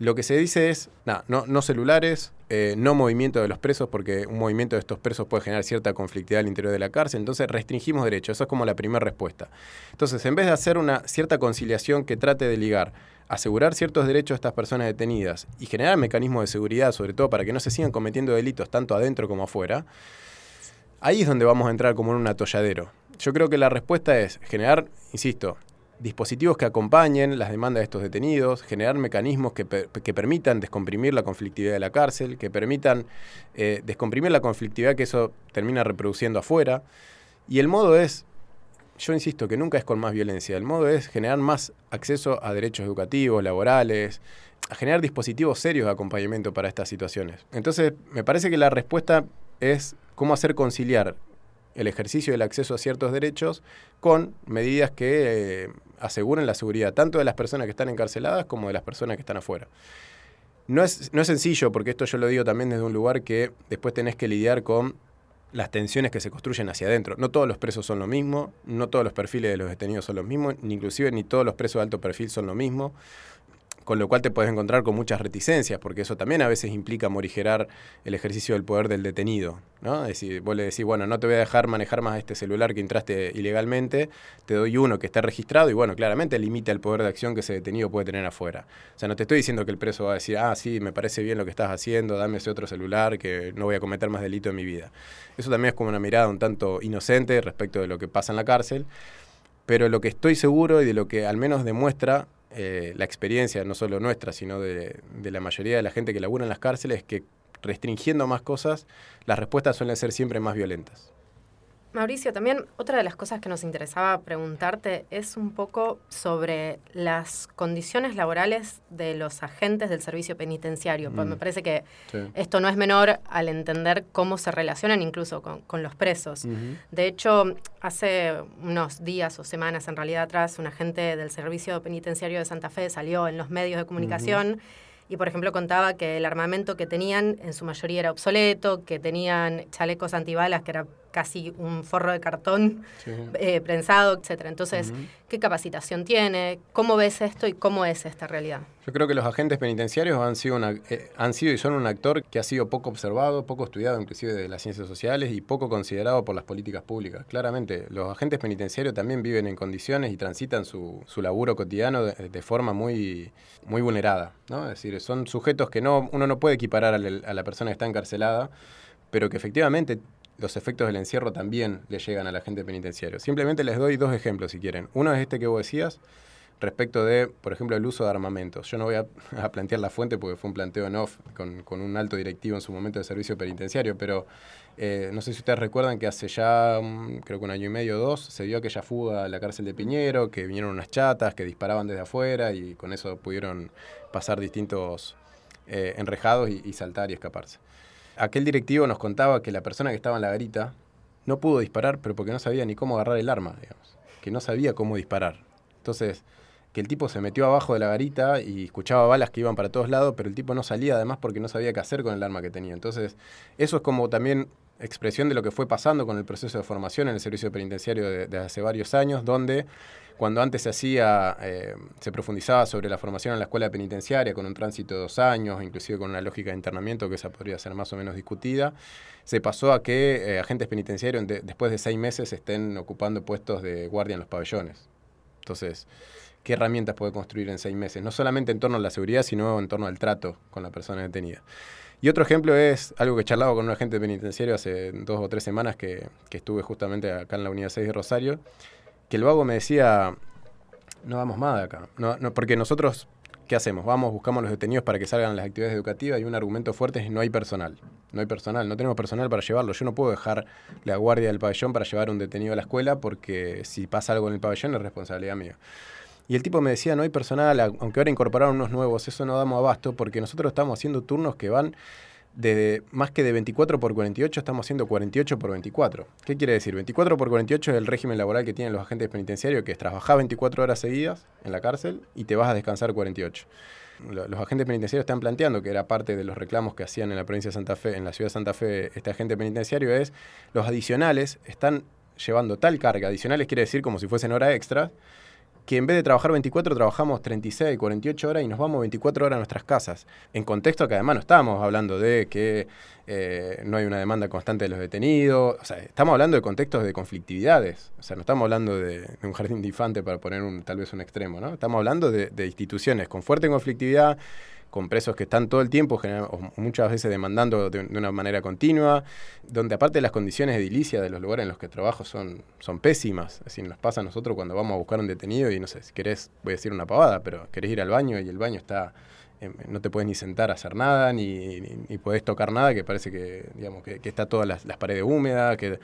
[0.00, 4.26] lo que se dice es, no, no celulares, eh, no movimiento de los presos, porque
[4.26, 7.46] un movimiento de estos presos puede generar cierta conflictividad al interior de la cárcel, entonces
[7.48, 9.50] restringimos derechos, eso es como la primera respuesta.
[9.92, 12.94] Entonces, en vez de hacer una cierta conciliación que trate de ligar
[13.28, 17.44] asegurar ciertos derechos a estas personas detenidas y generar mecanismos de seguridad, sobre todo para
[17.44, 19.84] que no se sigan cometiendo delitos tanto adentro como afuera,
[21.00, 22.90] ahí es donde vamos a entrar como en un atolladero.
[23.18, 25.58] Yo creo que la respuesta es generar, insisto,
[26.00, 31.74] dispositivos que acompañen las demandas de estos detenidos, generar mecanismos que, permitan descomprimir la conflictividad
[31.74, 33.06] de la cárcel, que permitan
[33.54, 36.82] eh, descomprimir la conflictividad que eso termina reproduciendo afuera.
[37.48, 38.24] Y el modo es
[38.98, 40.56] yo insisto que nunca es con más violencia.
[40.56, 44.20] El modo es generar más acceso a derechos educativos, laborales,
[44.68, 47.46] a generar dispositivos serios de acompañamiento para estas situaciones.
[47.52, 49.24] Entonces, me parece que la respuesta
[49.60, 51.16] es cómo hacer conciliar
[51.74, 53.62] el ejercicio del acceso a ciertos derechos
[54.00, 55.68] con medidas que eh,
[56.00, 59.22] aseguren la seguridad tanto de las personas que están encarceladas como de las personas que
[59.22, 59.68] están afuera.
[60.66, 63.50] No es, no es sencillo, porque esto yo lo digo también desde un lugar que
[63.68, 64.94] después tenés que lidiar con
[65.52, 67.16] las tensiones que se construyen hacia adentro.
[67.18, 70.16] No todos los presos son lo mismo, no todos los perfiles de los detenidos son
[70.16, 72.92] los mismos, ni inclusive ni todos los presos de alto perfil son lo mismo
[73.84, 77.08] con lo cual te puedes encontrar con muchas reticencias, porque eso también a veces implica
[77.08, 77.68] morigerar
[78.04, 79.58] el ejercicio del poder del detenido.
[79.80, 80.02] ¿no?
[80.02, 82.74] Es decir, vos le decís, bueno, no te voy a dejar manejar más este celular
[82.74, 84.10] que entraste ilegalmente,
[84.46, 87.40] te doy uno que está registrado y bueno, claramente limita el poder de acción que
[87.40, 88.66] ese detenido puede tener afuera.
[88.94, 90.92] O sea, no te estoy diciendo que el preso va a decir, ah, sí, me
[90.92, 94.10] parece bien lo que estás haciendo, dame ese otro celular que no voy a cometer
[94.10, 94.92] más delito en mi vida.
[95.36, 98.36] Eso también es como una mirada un tanto inocente respecto de lo que pasa en
[98.36, 98.86] la cárcel,
[99.66, 103.64] pero lo que estoy seguro y de lo que al menos demuestra eh, la experiencia,
[103.64, 106.58] no solo nuestra, sino de, de, la mayoría de la gente que labura en las
[106.58, 107.22] cárceles, que
[107.62, 108.86] restringiendo más cosas,
[109.26, 111.09] las respuestas suelen ser siempre más violentas.
[111.92, 117.48] Mauricio, también otra de las cosas que nos interesaba preguntarte es un poco sobre las
[117.48, 121.10] condiciones laborales de los agentes del servicio penitenciario.
[121.10, 121.82] Pues me parece que
[122.34, 126.46] esto no es menor al entender cómo se relacionan incluso con, los presos.
[126.92, 132.38] De hecho, hace unos días o semanas en realidad atrás, un agente del servicio penitenciario
[132.38, 134.60] de Santa Fe salió en los medios de comunicación
[135.10, 139.00] y por ejemplo contaba que el armamento que tenían en su mayoría era obsoleto, que
[139.00, 142.84] tenían chalecos antibalas que era casi un forro de cartón
[143.34, 144.48] eh, prensado, etcétera.
[144.48, 144.92] Entonces,
[145.28, 146.60] ¿qué capacitación tiene?
[146.72, 148.60] ¿Cómo ves esto y cómo es esta realidad?
[148.86, 151.86] Yo creo que los agentes penitenciarios han sido, una, eh, han sido y son un
[151.86, 155.68] actor que ha sido poco observado, poco estudiado inclusive de las ciencias sociales y poco
[155.68, 157.24] considerado por las políticas públicas.
[157.26, 162.42] Claramente, los agentes penitenciarios también viven en condiciones y transitan su, su laburo cotidiano de,
[162.42, 163.32] forma muy,
[163.66, 164.32] muy vulnerada.
[164.48, 164.64] ¿no?
[164.64, 166.98] Es decir, son sujetos que no, uno no puede equiparar a
[167.34, 168.50] la persona que está encarcelada,
[169.10, 170.00] pero que efectivamente
[170.40, 173.20] los efectos del encierro también le llegan a la gente penitenciario.
[173.20, 174.88] Simplemente les doy dos ejemplos si quieren.
[174.94, 176.00] Uno es este que vos decías,
[176.60, 178.70] respecto de, por ejemplo, el uso de armamentos.
[178.70, 179.06] Yo no voy a,
[179.52, 182.72] plantear la fuente porque fue un planteo en off con, un alto directivo en su
[182.72, 184.26] momento de servicio penitenciario, pero
[184.76, 186.78] eh, no sé si ustedes recuerdan que hace ya,
[187.24, 189.66] creo que un año y medio o dos, se dio aquella fuga a la cárcel
[189.66, 193.70] de Piñero, que vinieron unas chatas que disparaban desde afuera y con eso pudieron
[194.12, 195.16] pasar distintos
[195.66, 197.58] eh, enrejados y saltar y escaparse
[198.20, 200.74] aquel directivo nos contaba que la persona que estaba en la garita
[201.26, 203.96] no pudo disparar, pero porque no sabía ni cómo agarrar el arma, digamos.
[204.20, 205.36] Que no sabía cómo disparar.
[205.78, 206.22] Entonces,
[206.72, 209.70] que el tipo se metió abajo de la garita y escuchaba balas que iban para
[209.70, 212.22] todos lados, pero el tipo no salía además porque no sabía qué hacer con el
[212.22, 212.74] arma que tenía.
[212.74, 213.16] Entonces,
[213.58, 217.08] eso es como también expresión de lo que fue pasando con el proceso de formación
[217.08, 219.66] en el servicio penitenciario de, hace varios años, donde
[220.20, 224.44] cuando antes se hacía, eh, se profundizaba sobre la formación en la escuela penitenciaria con
[224.44, 227.72] un tránsito de dos años, inclusive con una lógica de internamiento que esa podría ser
[227.72, 228.74] más o menos discutida,
[229.24, 233.88] se pasó a que eh, agentes penitenciarios después de seis meses estén ocupando puestos de
[233.88, 234.90] guardia en los pabellones.
[235.38, 235.86] Entonces,
[236.42, 238.02] ¿qué herramientas puede construir en seis meses?
[238.02, 241.00] No solamente en torno a la seguridad, sino en torno al trato con la persona
[241.00, 241.42] detenida.
[242.02, 245.44] Y otro ejemplo es algo que charlaba con un agente penitenciario hace dos o tres
[245.44, 248.40] semanas que, que estuve justamente acá en la Unidad 6 de Rosario,
[249.10, 250.14] que el vago me decía,
[251.04, 251.88] no vamos más de acá.
[251.98, 253.08] No, no, porque nosotros,
[253.48, 253.84] ¿qué hacemos?
[253.84, 257.10] Vamos, buscamos los detenidos para que salgan las actividades educativas y un argumento fuerte es
[257.10, 257.76] no hay personal.
[258.12, 259.72] No hay personal, no tenemos personal para llevarlo.
[259.72, 260.46] Yo no puedo dejar
[260.84, 264.28] la guardia del pabellón para llevar un detenido a la escuela porque si pasa algo
[264.28, 265.58] en el pabellón es responsabilidad mía.
[266.28, 269.36] Y el tipo me decía, no hay personal, aunque ahora incorporaron unos nuevos, eso no
[269.36, 271.74] damos abasto porque nosotros estamos haciendo turnos que van
[272.34, 276.06] de más que de 24 por 48 estamos haciendo 48 por 24.
[276.24, 276.74] ¿Qué quiere decir?
[276.74, 280.16] 24 por 48 es el régimen laboral que tienen los agentes penitenciarios, que es trabajar
[280.16, 283.46] 24 horas seguidas en la cárcel y te vas a descansar 48.
[284.08, 287.24] Los agentes penitenciarios están planteando, que era parte de los reclamos que hacían en la
[287.24, 290.12] provincia de Santa Fe, en la ciudad de Santa Fe, este agente penitenciario, es
[290.54, 291.84] los adicionales están
[292.26, 294.90] llevando tal carga, adicionales quiere decir como si fuesen hora extra,
[295.70, 299.36] que en vez de trabajar 24 trabajamos 36, 48 horas y nos vamos 24 horas
[299.36, 300.04] a nuestras casas.
[300.32, 302.66] En contexto que además no estamos hablando de que
[303.06, 306.82] eh, no hay una demanda constante de los detenidos, o sea, estamos hablando de contextos
[306.82, 310.64] de conflictividades, o sea, no estamos hablando de, un jardín de infante para poner un,
[310.64, 311.52] tal vez un extremo, ¿no?
[311.52, 314.18] Estamos hablando de instituciones con fuerte conflictividad,
[314.70, 319.04] con presos que están todo el tiempo, o muchas veces demandando de, una manera continua,
[319.46, 323.40] donde aparte las condiciones edilicias de los lugares en los que trabajo son, son pésimas.
[323.44, 325.92] Así nos pasa a nosotros cuando vamos a buscar un detenido y no sé, si
[325.92, 328.94] querés, voy a decir una pavada, pero querés ir al baño y el baño está
[329.68, 333.10] no te puedes ni sentar a hacer nada, ni, ni, podés tocar nada, que parece
[333.10, 335.78] que, digamos, que, está todas las, paredes húmedas, que,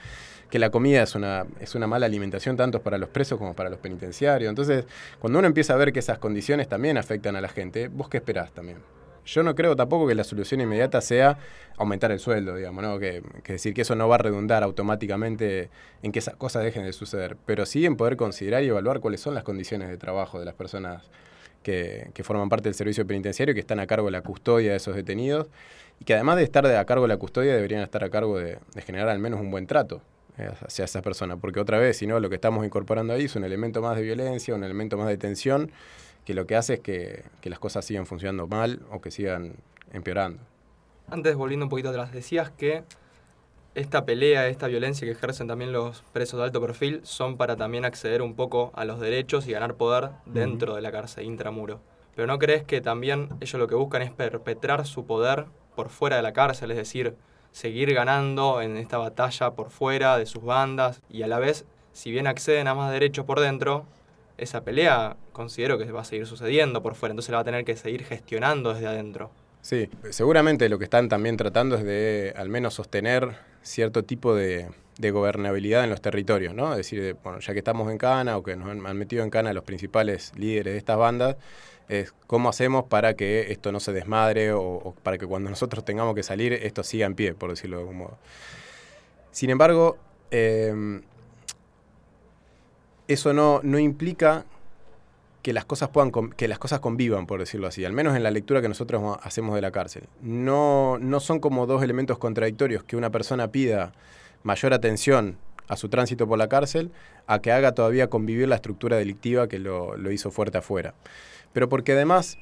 [0.59, 3.79] la comida es una, es una mala alimentación tanto para los presos como para los
[3.79, 4.49] penitenciarios.
[4.49, 4.85] Entonces,
[5.19, 8.19] cuando uno empieza a ver que esas condiciones también afectan a la gente, ¿vos qué
[8.19, 8.79] esperás también?
[9.25, 11.39] Yo no creo tampoco que la solución inmediata sea
[11.77, 12.99] aumentar el sueldo, digamos, ¿no?
[13.01, 15.69] Que, que, decir que eso no va a redundar automáticamente
[16.03, 19.21] en que esas cosas dejen de suceder, pero sí en poder considerar y evaluar cuáles
[19.21, 21.11] son las condiciones de trabajo de las personas
[21.67, 24.95] que, forman parte del servicio penitenciario, que están a cargo de la custodia de esos
[24.95, 25.49] detenidos
[25.99, 28.59] y que además de estar a cargo de la custodia deberían estar a cargo de,
[28.85, 30.01] generar al menos un buen trato
[30.39, 33.35] eh, hacia esa persona, porque otra vez, si no, lo que estamos incorporando ahí es
[33.35, 35.73] un elemento más de violencia, un elemento más de tensión,
[36.25, 39.55] que lo que hace es que, que las cosas sigan funcionando mal o que sigan
[39.93, 40.39] empeorando.
[41.09, 42.85] Antes, volviendo un poquito atrás, decías que
[43.77, 47.85] esta pelea, esta violencia que ejercen también los presos de alto perfil son para también
[47.85, 51.81] acceder un poco a los derechos y ganar poder dentro de la cárcel, intramuro.
[52.15, 56.17] Pero ¿no crees que también ellos lo que buscan es perpetrar su poder por fuera
[56.17, 57.17] de la cárcel, es decir,
[57.53, 62.11] seguir ganando en esta batalla por fuera de sus bandas y a la vez, si
[62.11, 63.85] bien acceden a más derechos por dentro,
[64.39, 67.67] esa pelea considero que va a seguir sucediendo por fuera, entonces la va a tener
[67.67, 69.31] que seguir gestionando desde adentro.
[69.67, 74.69] Sí, seguramente lo que están también tratando es de al menos sostener cierto tipo de,
[75.01, 76.71] gobernabilidad en los territorios, ¿no?
[76.71, 79.53] Es decir, bueno, ya que estamos en Cana o que nos han, metido en Cana
[79.53, 81.37] los principales líderes de estas bandas,
[81.89, 86.15] es cómo hacemos para que esto no se desmadre o, para que cuando nosotros tengamos
[86.15, 88.19] que salir esto siga en pie, por decirlo de algún modo.
[89.33, 89.99] Sin embargo,
[90.31, 91.03] em,
[93.09, 94.45] eso no, no implica
[95.47, 98.33] que las cosas puedan que las cosas convivan, por decirlo así, al menos en la
[98.33, 100.09] lectura que nosotros hacemos de la cárcel.
[100.21, 103.93] No, no son como dos elementos contradictorios que una persona pida
[104.43, 105.37] mayor atención
[105.69, 106.91] a su tránsito por la cárcel
[107.29, 110.95] a que haga todavía convivir la estructura delictiva que lo, lo hizo fuerte afuera.
[111.53, 112.39] Pero porque además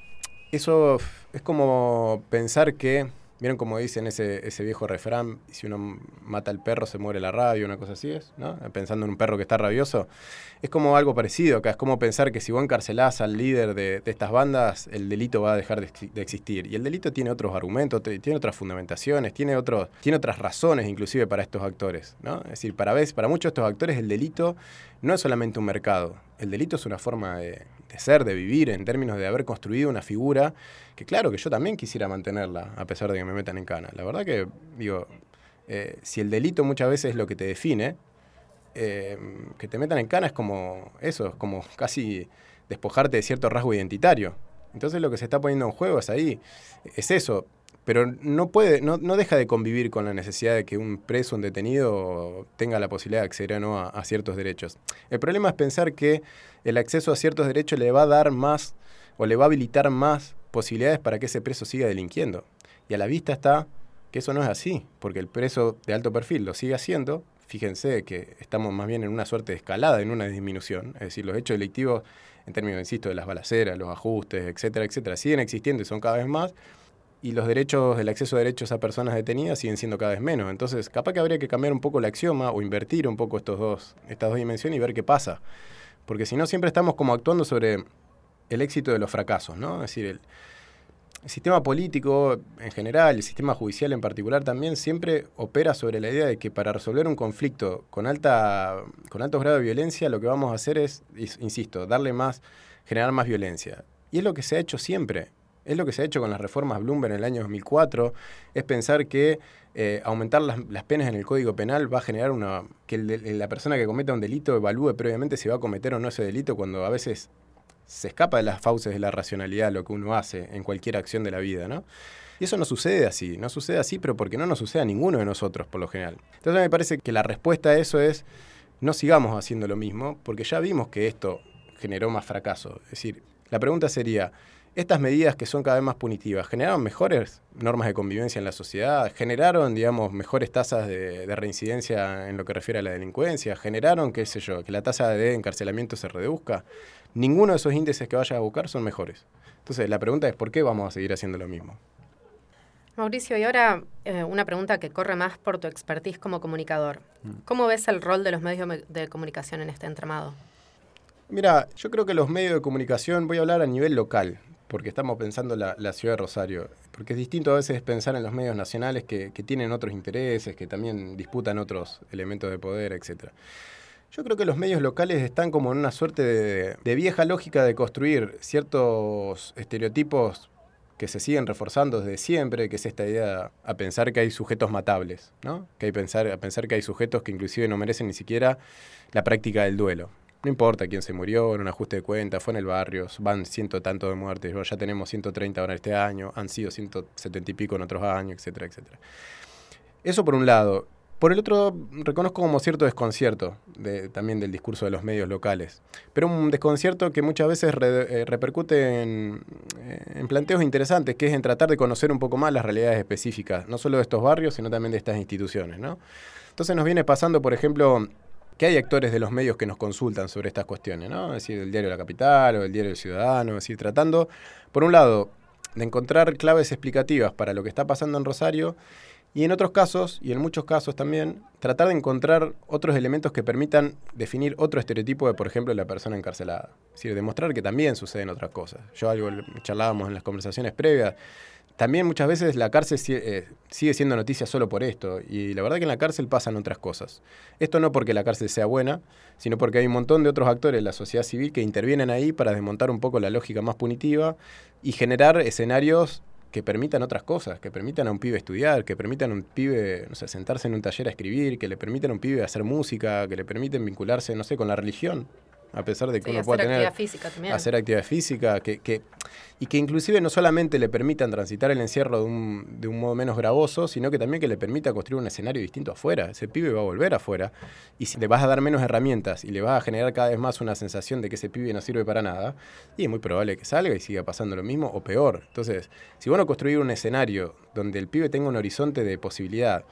[0.51, 0.97] eso
[1.35, 3.11] es como pensar que
[3.45, 5.39] ¿Vieron como dicen ese, ese viejo refrán?
[5.51, 8.57] Si uno mata al perro se muere la rabia, una cosa así es, ¿no?
[8.73, 10.09] Pensando en un perro que está rabioso.
[10.63, 14.01] Es como algo parecido acá, es como pensar que si vos encarcelás al líder de,
[14.07, 16.69] estas bandas, el delito va a dejar de, existir.
[16.69, 19.63] Y el delito tiene otros argumentos, tiene otras fundamentaciones, tiene,
[20.01, 22.39] tiene otras razones inclusive para estos actores, ¿no?
[22.45, 24.57] Es decir, para, para muchos de estos actores el delito
[25.03, 27.67] no es solamente un mercado, el delito es una forma de,
[27.99, 30.55] ser, de vivir, en términos de haber construido una figura
[30.97, 33.91] que claro que yo también quisiera mantenerla, a pesar de que me metan en cana.
[33.95, 34.47] La verdad que,
[34.79, 35.07] digo,
[35.69, 37.97] eh, si el delito muchas veces es lo que te define,
[38.75, 39.19] eh,
[39.59, 42.29] que te metan en cana es como eso, es como casi
[42.69, 44.35] despojarte de cierto rasgo identitario.
[44.73, 46.41] Entonces lo que se está poniendo en juego es ahí,
[46.97, 47.47] es eso,
[47.85, 51.37] pero no puede, no, no, deja de convivir con la necesidad de que un preso,
[51.37, 54.79] un detenido, tenga la posibilidad de acceder o no a, ciertos derechos.
[55.11, 56.23] El problema es pensar que
[56.65, 58.75] el acceso a ciertos derechos le va a dar más
[59.17, 62.45] o le va a habilitar más posibilidades para que ese preso siga delinquiendo.
[62.89, 63.67] Y a la vista está
[64.11, 68.03] que eso no es así, porque el preso de alto perfil lo sigue haciendo fíjense
[68.05, 70.95] que estamos más bien en una suerte de escalada, en una disminución.
[70.95, 72.03] Es decir, los hechos delictivos,
[72.47, 76.17] en términos, insisto, de las balaceras, los ajustes, etcétera, etcétera, siguen existiendo y son cada
[76.17, 76.55] vez más.
[77.25, 80.51] Y los derechos, el acceso a derechos a personas detenidas siguen siendo cada vez menos.
[80.51, 83.59] Entonces, capaz que habría que cambiar un poco el axioma o invertir un poco estos
[83.59, 85.41] dos, estas dos dimensiones y ver qué pasa.
[86.05, 87.83] Porque si no, siempre estamos como actuando sobre
[88.51, 89.77] el éxito de los fracasos, ¿no?
[89.77, 90.21] Es decir, el,
[91.25, 96.27] sistema político en general, el sistema judicial en particular también siempre opera sobre la idea
[96.27, 100.27] de que para resolver un conflicto con alta con alto grado de violencia lo que
[100.27, 101.03] vamos a hacer es,
[101.41, 102.43] insisto, darle más
[102.85, 103.83] generar más violencia.
[104.11, 105.31] Y es lo que se ha hecho siempre.
[105.65, 108.13] Es lo que se ha hecho con las reformas Bloomberg en el año 2004,
[108.55, 109.39] es pensar que
[109.75, 113.77] eh, aumentar las, penas en el Código Penal va a generar una que la persona
[113.77, 116.85] que cometa un delito evalúe previamente si va a cometer o no ese delito cuando
[116.85, 117.29] a veces
[117.87, 121.25] se escapa de las fauces de la racionalidad lo que uno hace en cualquier acción
[121.25, 121.85] de la vida, ¿no?
[122.41, 125.19] Y eso no sucede así, no sucede así, pero porque no nos sucede a ninguno
[125.19, 126.17] de nosotros, por lo general.
[126.37, 128.25] Entonces me parece que la respuesta a eso es,
[128.81, 131.41] no sigamos haciendo lo mismo, porque ya vimos que esto
[131.79, 132.81] generó más fracaso.
[132.85, 134.33] Es decir, la pregunta sería,
[134.75, 138.53] estas medidas que son cada vez más punitivas, ¿generaron mejores normas de convivencia en la
[138.53, 139.13] sociedad?
[139.15, 143.57] ¿Generaron, digamos, mejores tasas de, de, reincidencia en lo que refiere a la delincuencia?
[143.57, 146.65] ¿Generaron, qué sé yo, que la tasa de encarcelamiento se reduzca?
[147.15, 149.25] ninguno de esos índices que vayas a buscar son mejores.
[149.59, 151.79] Entonces, la pregunta es, ¿por qué vamos a seguir haciendo lo mismo?
[152.97, 157.01] Mauricio, y ahora eh, una pregunta que corre más por tu expertise como comunicador.
[157.23, 157.31] Mm.
[157.45, 160.35] ¿Cómo ves el rol de los medios de comunicación en este entramado?
[161.29, 164.89] Mira, yo creo que los medios de comunicación, voy a hablar a nivel local, porque
[164.89, 168.33] estamos pensando la, la ciudad de Rosario, porque es distinto a veces pensar en los
[168.33, 173.33] medios nacionales que, que tienen otros intereses, que también disputan otros elementos de poder, etcétera.
[174.17, 177.75] Yo creo que los medios locales están como en una suerte de, vieja lógica de
[177.75, 180.51] construir ciertos estereotipos
[180.99, 184.71] que se siguen reforzando desde siempre, que es esta idea a pensar que hay sujetos
[184.71, 185.67] matables, ¿no?
[185.79, 188.59] Que hay pensar, a pensar que hay sujetos que inclusive no merecen ni siquiera
[189.11, 190.11] la práctica del duelo.
[190.45, 193.47] No importa quién se murió, en un ajuste de cuentas, fue en el barrio, van
[193.47, 197.77] ciento tanto de muertes, ya tenemos 130 ahora este año, han sido 170 y pico
[197.77, 198.99] en otros años, etcétera, etcétera.
[200.05, 200.87] Eso por un lado.
[201.19, 205.81] Por el otro, reconozco como cierto desconcierto de, también del discurso de los medios locales,
[206.13, 209.43] pero un desconcierto que muchas veces eh, repercute en,
[209.79, 212.99] eh, en, planteos interesantes, que es en tratar de conocer un poco más las realidades
[212.99, 215.79] específicas, no solo de estos barrios, sino también de estas instituciones.
[215.79, 215.99] ¿no?
[216.51, 218.07] Entonces nos viene pasando, por ejemplo,
[218.57, 221.29] que hay actores de los medios que nos consultan sobre estas cuestiones, ¿no?
[221.29, 224.29] es decir, el diario La Capital o el diario El Ciudadano, es decir, tratando,
[224.73, 225.31] por un lado,
[225.75, 228.77] de encontrar claves explicativas para lo que está pasando en Rosario
[229.37, 233.43] y en otros casos, y en muchos casos también, tratar de encontrar otros elementos que
[233.43, 236.71] permitan definir otro estereotipo de, por ejemplo, la persona encarcelada.
[236.91, 238.81] Es decir, demostrar que también suceden otras cosas.
[238.95, 239.29] Yo algo
[239.65, 241.17] charlábamos en las conversaciones previas.
[241.77, 245.21] También muchas veces la cárcel eh, sigue siendo noticia solo por esto.
[245.29, 247.21] Y la verdad que en la cárcel pasan otras cosas.
[247.59, 249.01] Esto no porque la cárcel sea buena,
[249.39, 252.33] sino porque hay un montón de otros actores de la sociedad civil que intervienen ahí
[252.33, 254.37] para desmontar un poco la lógica más punitiva
[254.83, 259.33] y generar escenarios que permitan otras cosas, que permitan a un pibe estudiar, que permitan
[259.33, 262.15] a un pibe, no sé, sentarse en un taller a escribir, que le permitan a
[262.15, 265.27] un pibe hacer música, que le permiten vincularse, no sé, con la religión
[265.75, 267.55] a pesar de que uno pueda tener física también.
[267.55, 269.03] hacer actividad física que, que,
[269.61, 273.15] y que inclusive no solamente le permitan transitar el encierro de un, de un modo
[273.15, 276.31] menos gravoso, sino que también que le permita construir un escenario distinto afuera.
[276.31, 277.53] Ese pibe va a volver afuera
[277.99, 280.39] y si le vas a dar menos herramientas y le vas a generar cada vez
[280.39, 282.55] más una sensación de que ese pibe no sirve para nada,
[282.97, 285.45] y es muy probable que salga y siga pasando lo mismo o peor.
[285.49, 289.85] Entonces, si bueno construir un escenario donde el pibe tenga un horizonte de posibilidad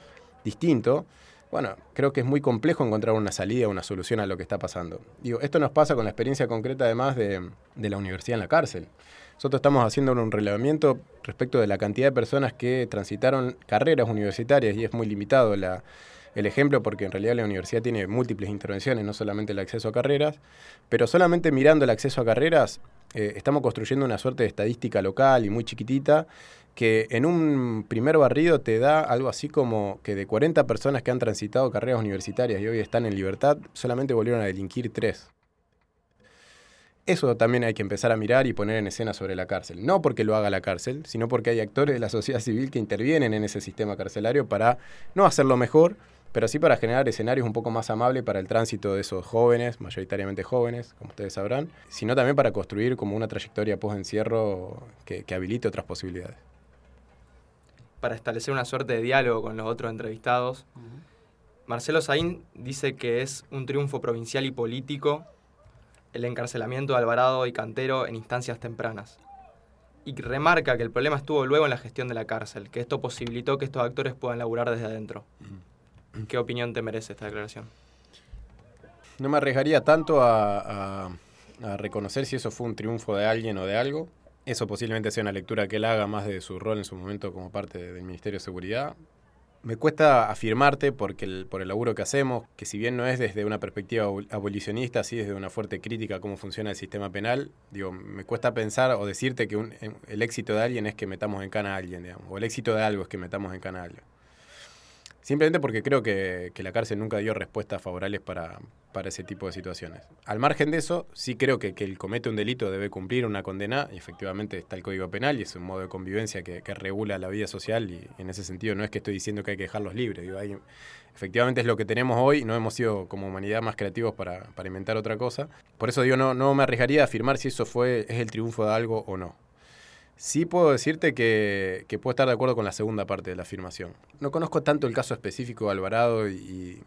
[0.44, 1.06] distinto,
[1.52, 4.58] bueno, creo que es muy complejo encontrar una salida, una solución a lo que está
[4.58, 5.02] pasando.
[5.22, 8.48] Digo, esto nos pasa con la experiencia concreta además de, de la universidad en la
[8.48, 8.88] cárcel.
[9.34, 14.74] Nosotros estamos haciendo un relevamiento respecto de la cantidad de personas que transitaron carreras universitarias
[14.76, 19.12] y es muy limitado el ejemplo porque en realidad la universidad tiene múltiples intervenciones, no
[19.12, 20.40] solamente el acceso a carreras,
[20.88, 22.80] pero solamente mirando el acceso a carreras
[23.14, 26.26] eh, estamos construyendo una suerte de estadística local y muy chiquitita
[26.74, 31.10] que en un primer barrido te da algo así como que de 40 personas que
[31.10, 35.28] han transitado carreras universitarias y hoy están en libertad, solamente volvieron a delinquir tres.
[37.04, 39.84] Eso también hay que empezar a mirar y poner en escena sobre la cárcel.
[39.84, 42.78] No porque lo haga la cárcel, sino porque hay actores de la sociedad civil que
[42.78, 44.78] intervienen en ese sistema carcelario para
[45.16, 45.96] no hacerlo mejor,
[46.30, 49.80] pero sí para generar escenarios un poco más amables para el tránsito de esos jóvenes,
[49.80, 55.34] mayoritariamente jóvenes, como ustedes sabrán, sino también para construir como una trayectoria post-encierro que, que
[55.34, 56.51] habilite otras posibilidades
[58.02, 60.66] para establecer una suerte de diálogo con los otros entrevistados.
[61.66, 65.24] Marcelo Saín dice que es un triunfo provincial y político
[66.12, 69.18] el encarcelamiento de Alvarado y Cantero en instancias tempranas.
[70.04, 73.00] Y remarca que el problema estuvo luego en la gestión de la cárcel, que esto
[73.00, 75.24] posibilitó que estos actores puedan laburar desde adentro.
[76.26, 77.66] ¿Qué opinión te merece esta declaración?
[79.20, 83.64] No me arriesgaría tanto a, a reconocer si eso fue un triunfo de alguien o
[83.64, 84.08] de algo.
[84.44, 87.32] Eso posiblemente sea una lectura que él haga más de su rol en su momento
[87.32, 88.96] como parte del Ministerio de Seguridad.
[89.62, 93.20] Me cuesta afirmarte porque el, por el laburo que hacemos, que si bien no es
[93.20, 97.52] desde una perspectiva abolicionista, sí desde una fuerte crítica a cómo funciona el sistema penal,
[97.70, 99.64] digo, me cuesta pensar o decirte que
[100.08, 102.74] el éxito de alguien es que metamos en cana a alguien, digamos, o el éxito
[102.74, 104.02] de algo es que metamos en cana a alguien.
[105.22, 108.58] Simplemente porque creo que, la cárcel nunca dio respuestas favorables para,
[109.04, 110.02] ese tipo de situaciones.
[110.26, 113.44] Al margen de eso, sí creo que, que el comete un delito debe cumplir una
[113.44, 117.18] condena, y efectivamente está el Código Penal y es un modo de convivencia que, regula
[117.18, 119.64] la vida social, y en ese sentido no es que estoy diciendo que hay que
[119.64, 120.28] dejarlos libres.
[121.14, 124.96] Efectivamente es lo que tenemos hoy, no hemos sido como humanidad más creativos para, inventar
[124.96, 125.48] otra cosa.
[125.78, 128.64] Por eso digo, no, no me arriesgaría a afirmar si eso fue, es el triunfo
[128.64, 129.36] de algo o no.
[130.24, 133.92] Sí puedo decirte que, puedo estar de acuerdo con la segunda parte de la afirmación.
[134.20, 136.80] No conozco tanto el caso específico de Alvarado y,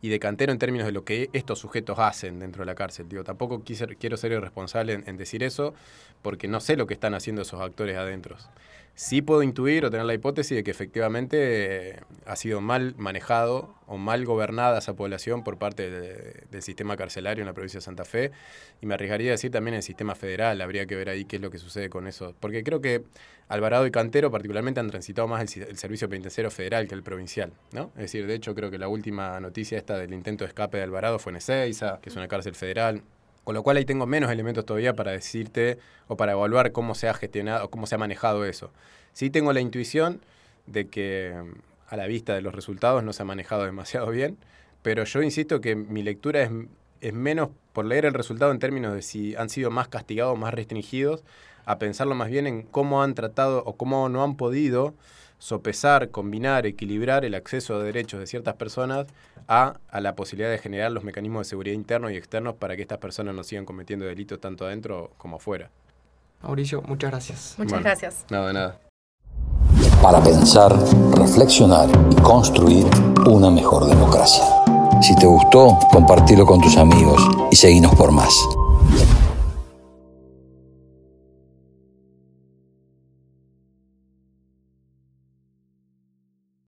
[0.00, 3.10] de Cantero en términos de lo que estos sujetos hacen dentro de la cárcel.
[3.10, 5.74] Digo, tampoco quiero ser irresponsable en, en, decir eso
[6.22, 8.38] porque no sé lo que están haciendo esos actores adentro
[8.94, 13.74] sí puedo intuir o tener la hipótesis de que efectivamente eh, ha sido mal manejado
[13.86, 18.04] o mal gobernada esa población por parte del sistema carcelario en la provincia de Santa
[18.04, 18.32] Fe.
[18.80, 21.42] Y me arriesgaría a decir también el sistema federal, habría que ver ahí qué es
[21.42, 22.34] lo que sucede con eso.
[22.40, 23.04] Porque creo que
[23.48, 27.52] Alvarado y Cantero particularmente han transitado más el, servicio penitenciario federal que el provincial.
[27.72, 27.90] ¿no?
[27.96, 30.84] Es decir, de hecho creo que la última noticia esta del intento de escape de
[30.84, 33.02] Alvarado fue en Ezeiza, que es una cárcel federal.
[33.44, 37.08] Con lo cual ahí tengo menos elementos todavía para decirte o para evaluar cómo se
[37.08, 38.70] ha gestionado o cómo se ha manejado eso.
[39.12, 40.20] Sí tengo la intuición
[40.66, 41.34] de que
[41.88, 44.38] a la vista de los resultados no se ha manejado demasiado bien,
[44.82, 46.50] pero yo insisto que mi lectura es,
[47.00, 50.54] es menos por leer el resultado en términos de si han sido más castigados, más
[50.54, 51.24] restringidos,
[51.64, 54.94] a pensarlo más bien en cómo han tratado o cómo no han podido
[55.42, 59.08] sopesar, combinar, equilibrar el acceso a derechos de ciertas personas
[59.48, 62.98] a, la posibilidad de generar los mecanismos de seguridad internos y externos para que estas
[62.98, 65.68] personas no sigan cometiendo delitos tanto adentro como afuera.
[66.42, 67.54] Mauricio, muchas gracias.
[67.58, 68.24] Muchas gracias.
[68.30, 68.80] Nada, nada.
[70.00, 70.72] Para pensar,
[71.16, 72.86] reflexionar y construir
[73.26, 74.44] una mejor democracia.
[75.00, 77.20] Si te gustó, compartilo con tus amigos
[77.50, 78.32] y seguinos por más.